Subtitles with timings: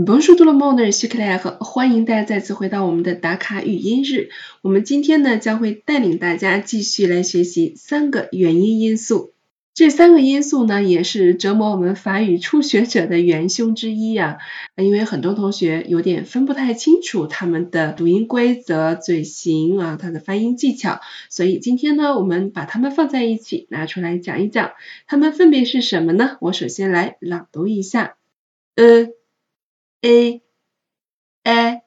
[0.00, 4.28] Bonjour tout le monde, je suis Claire，欢迎大家再次回到我们的打卡语音日。
[4.62, 9.32] 我们今天呢将会带领大家继续来学习三个元音因素。
[9.74, 14.38] 这三个因素呢也是折磨我们法语初学者的元凶之一啊，
[14.76, 24.70] 因为很多同学有点分不太清楚它们的读音规则、嘴型啊、它的发音技巧，所以今天呢我们把它们放在一起拿出来讲一讲，
[25.08, 26.36] 它们分别是什么呢？
[26.40, 28.14] 我首先来朗读一下，
[28.76, 29.08] 呃。
[30.00, 30.42] A
[31.42, 31.82] a，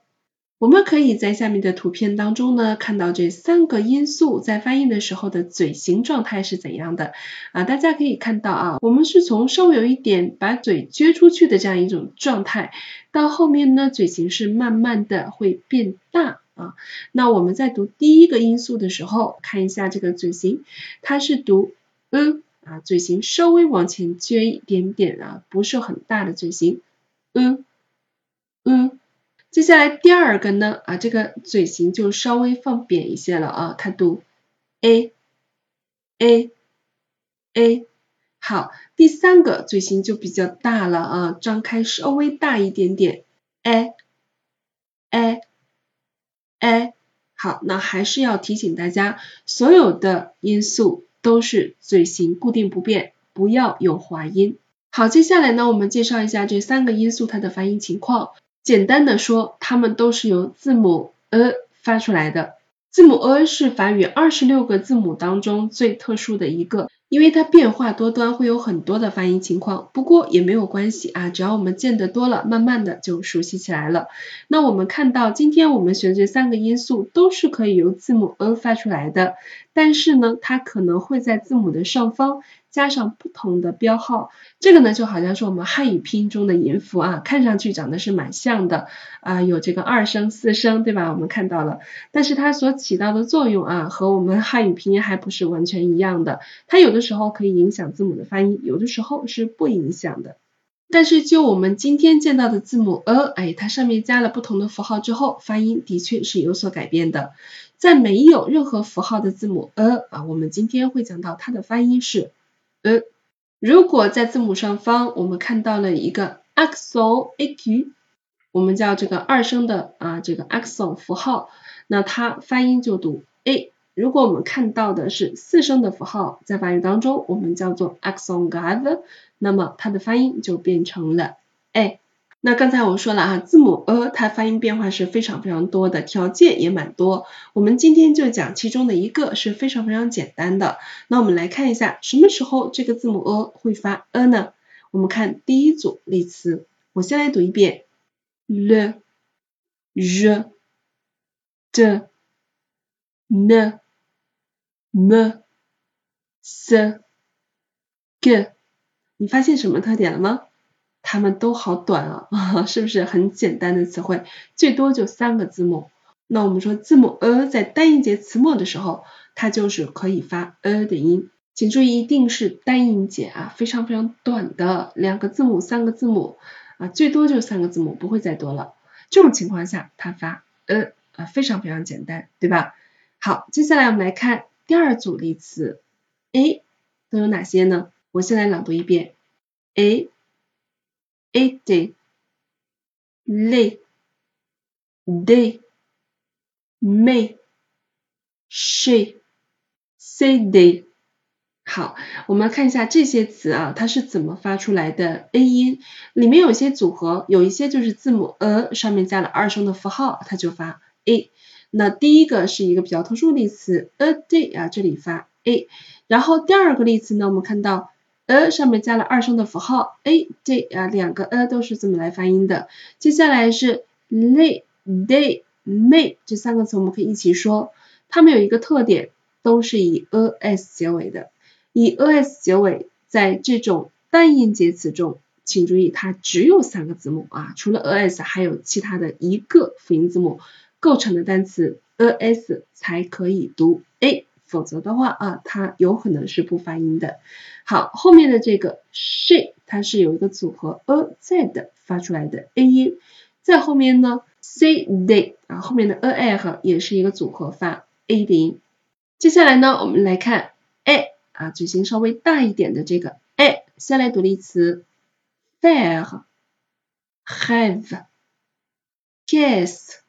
[0.58, 7.14] 我们可以在下面的图片当中呢看到这三个音素在发音的时候的嘴型状态是怎样的
[7.54, 7.64] 啊？
[7.64, 12.74] 大家可以看到啊，我们是从稍微有一点把嘴撅出去的这样一种状态，
[13.12, 16.76] 到后面呢嘴型是慢慢的会变大啊。
[17.14, 20.64] 那我们在读第一个音素的时候，看一下这个嘴型，
[21.02, 21.72] 它是读
[22.10, 26.82] 嗯啊，嘴型稍微往前撅一点点啊，不是很大的嘴型
[27.34, 27.64] 嗯。
[28.64, 29.00] 嗯，
[29.50, 34.22] 接下来第二个呢啊，这个嘴型就稍微放扁一些了啊，它读
[34.82, 35.12] a
[36.20, 36.52] a
[37.54, 37.86] a，
[38.40, 43.24] 好，第三个嘴型就比较大了啊，张开稍微大一点点
[43.64, 43.94] a
[45.10, 45.42] a
[46.60, 46.94] a，
[47.34, 54.58] 好，那还是要提醒大家，所有的音素都是嘴型固定不变，不要有滑音。
[54.92, 58.32] 好，接下来呢，我们介绍一下这三个音素它的发音情况。
[58.64, 62.54] 简单的说，它们都是由字母 a 发出来的。
[62.90, 69.90] 字母 a 是法语二十六个字母当中最特殊的一个，因为它变化多端，会有很多的发音情况。
[69.92, 74.08] 不过也没有关系啊，只要我们见得多了，慢慢的就熟悉起来了。
[74.48, 79.34] 那我们看到，今天我们学这三个音素都是可以由字母 a 发出来的，
[79.74, 82.44] 但是呢，它可能会在字母的上方。
[82.72, 84.30] 加上不同的标号，
[84.62, 88.88] 这个呢就好像是我们汉语拼音中的音符啊，看上去长得是蛮像的
[89.20, 91.12] 啊，有这个二声四声，对吧？
[91.12, 91.80] 我们看到了，
[92.14, 96.40] 但是它所起到的作用啊，和我们汉语拼音还不是完全一样的。
[96.66, 100.38] 它有的时候可以影响字母的发音，有的时候是不影响的。
[100.90, 107.32] 但是就我们今天见到的字母 a，哎，它上面加了不同的符号之后，发音的确是有所改变的。
[107.78, 112.32] 在没有任何符号的字母 a 啊，我们今天会讲到它的发音是。
[112.84, 113.04] a，
[113.60, 117.88] 如果在字母上方我们看到了一个 accent aigu，
[118.52, 121.50] 我们叫这个二声的啊这个 accent 符号，
[121.88, 123.71] 那它发音就读 a。
[123.94, 129.02] 如果我们看到的是四声的符号，在法语当中我们叫做 accent grave，
[129.38, 131.38] 那么它的发音就变成了
[131.74, 132.00] a。
[132.44, 137.28] 那刚才我说了啊，字母 a 它发音变化是非常非常多的，条件也蛮多。
[137.54, 140.80] 我们今天就讲其中的一个是非常非常简单的。
[141.08, 144.54] 那我们来看一下，什么时候这个字母 a 会发 a 呢？
[144.90, 147.84] 我们看第一组例词，我先来读一遍
[148.48, 148.96] ：le、
[149.94, 150.46] je、
[151.72, 152.08] de、
[153.30, 153.81] ne、
[154.92, 155.42] me、
[156.44, 157.00] ce、
[158.22, 158.52] que。
[159.18, 160.42] 你发现什么特点了吗？
[161.04, 162.28] 它们都好短啊，
[162.66, 164.24] 是不是很简单的词汇？
[164.56, 165.90] 最多就三个字母。
[166.28, 169.04] 那我们说字母 a 在单音节词末的时候，
[169.36, 171.30] 它就是可以发 a 的音。
[171.54, 176.38] 请注意，一定是单音节啊，非常非常短的两个字母、三个字母
[176.78, 178.74] 啊，最多就三个字母，不会再多了。
[179.10, 182.76] 这种情况下，它发 a 啊，非常非常简单，对吧？
[183.20, 185.82] 好，接下来我们来看第二组例词
[186.32, 186.64] ，a
[187.10, 187.92] 都有哪些呢？
[188.12, 189.16] 我先来朗读一遍
[189.76, 190.10] ，a。
[191.34, 191.94] était,
[193.26, 193.80] les,
[195.06, 195.62] des,
[196.82, 197.38] mais,
[198.50, 199.16] chez,
[199.98, 200.84] cd。
[201.64, 201.96] 好，
[202.28, 205.80] 我们看一下这些词啊，它是怎么发出来的 a 音？
[206.12, 211.32] 里面有些组合，有一些就是字母 a 上面加了二声的符号，它就发 a。
[211.72, 215.68] 那第一个是一个比较特殊的例词，a day 啊，这里发 a。
[216.06, 217.90] 然后第二个例词呢，我们看到。
[218.28, 222.70] a 上面加了二声的符号，a day 啊两个 a 都是这么来发音的。
[222.98, 227.74] 接下来是 lay day may 这三个词我们可以一起说，
[228.08, 229.10] 它们有一个特点，
[229.44, 231.30] 都是以 as 结尾的。
[231.74, 240.40] 以 as 结尾，在这种单音节词中，请注意它只有三个字母啊，除了 as 还有其他的一个辅音字母
[240.82, 244.26] 构成的单词 as 才可以读 a。
[244.44, 247.20] 否则的话啊，它有可能是不发音的。
[247.64, 253.00] 好，后面的这个 she 它是有一个组合 a z 发出来的 a 音，
[253.44, 258.60] 在后面呢 c day 啊后面的 a r 也是一个组合发 a 的音。
[259.18, 260.52] 接下来呢，我们来看
[260.84, 264.84] a 啊嘴型稍微大一点的这个 a，先来读例词
[265.62, 266.24] fair
[267.26, 268.04] rêve,
[269.26, 270.01] caisse,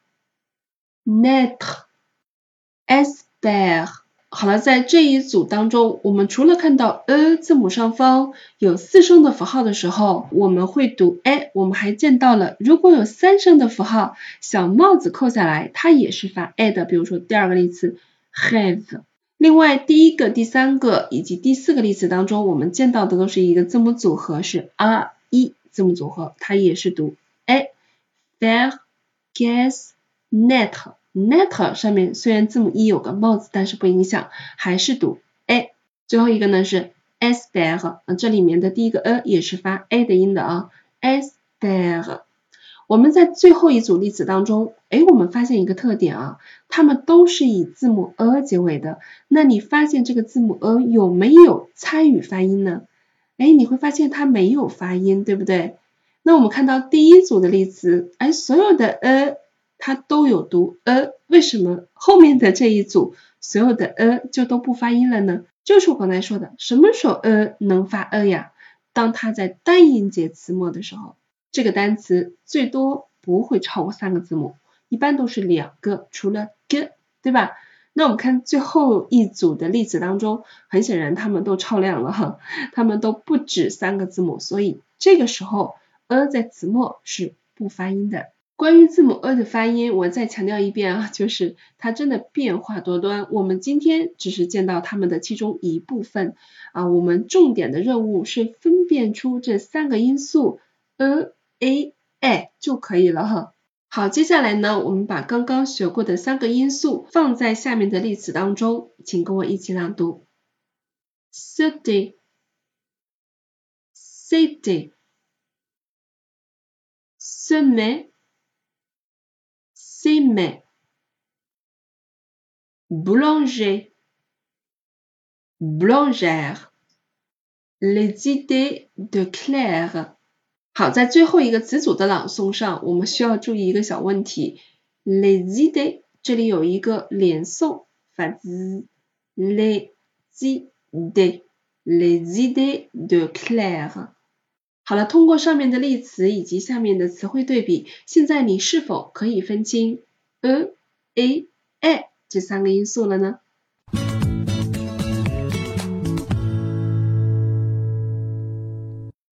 [1.05, 1.87] naître,
[2.87, 4.03] espère。
[4.29, 16.85] 好了，在这一组当中，我们除了看到 e 字母上方有四声的符号的时候，我们会读 a，我们还见到了如果有三声的符号，小帽子扣下来，它也是发 a 的。
[16.85, 17.97] 比如说第二个例子
[18.33, 19.01] have。
[19.37, 27.15] 另外，第一个、第三个以及第四个例子当中，我们见到的都是一个字母组合，是 r e 字母组合，它也是读
[27.45, 27.69] a。
[28.39, 28.79] faire,
[29.35, 29.91] guess,
[30.33, 30.71] net。
[31.15, 35.69] net 上面虽然字母 e 有个帽子，但是不影响，还是读 a。
[36.07, 36.89] 最后一个呢是
[37.19, 40.69] espère，这里面的第一个 a 也是发 a 的音的啊
[41.01, 42.21] ，espère。
[42.87, 46.37] 我们在最后一组例子当中，哎，我们发现一个特点啊，
[46.67, 48.97] 它们都是以字母 a 结尾的。
[49.27, 52.81] 那你发现这个字母 a 有没有参与发音呢？
[53.37, 55.77] 哎，你会发现它没有发音，对不对？
[56.23, 59.37] 那我们看到第一组的例子，哎，所有的 a。
[59.85, 65.43] 它都有读 a，为什么后面的这一组所有的 a 就都不发音了呢？
[65.65, 68.53] 就是我刚才说的，什么时候 a 能发 a 呀？
[68.93, 71.17] 当它在单音节词末的时候，
[71.51, 74.55] 这个单词最多不会超过三个字母，
[74.87, 76.87] 一般都是两个，除了 g，
[77.21, 77.51] 对吧？
[77.91, 82.37] 那我们看最后一组的例子当中，很显然他们都超量了哈，
[82.71, 85.75] 他们都不止三个字母，所以这个时候
[86.07, 88.27] a 在词末是不发音的。
[88.63, 93.27] 关于字母 a 的发音，我再强调一遍啊， 就是它真的变化多端。
[93.29, 96.37] 我们今天只是见到它们的其中一部分
[96.71, 100.61] 啊，我们重点的任务是分辨出这三个音素
[100.95, 103.53] a a a 就可以了哈。
[103.89, 110.25] 好，接下来呢，我们把刚刚学过的三个音素放在下面的例子当中，请跟我一起朗读
[111.33, 112.15] ：city、
[113.93, 114.93] city、
[117.19, 118.12] semain。
[120.32, 120.62] s'aimer.
[122.88, 123.92] Boulanger,
[125.60, 126.72] boulangère.
[127.82, 130.14] Les idées de Claire.
[130.72, 134.60] 好，在最后一个词组的朗诵上，我们需要注意一个小问题。
[135.04, 137.84] Les idées 这里有一个连诵，
[138.14, 139.92] 发 z。Les
[140.40, 141.42] idées,
[141.84, 144.08] les idées de Claire.
[144.82, 150.02] 好了，通过上面的例词以及下面的词汇对比，现在你是否可以分清
[150.43, 150.73] 呃、
[151.15, 151.47] a、
[151.79, 153.39] a 这三个因素了呢？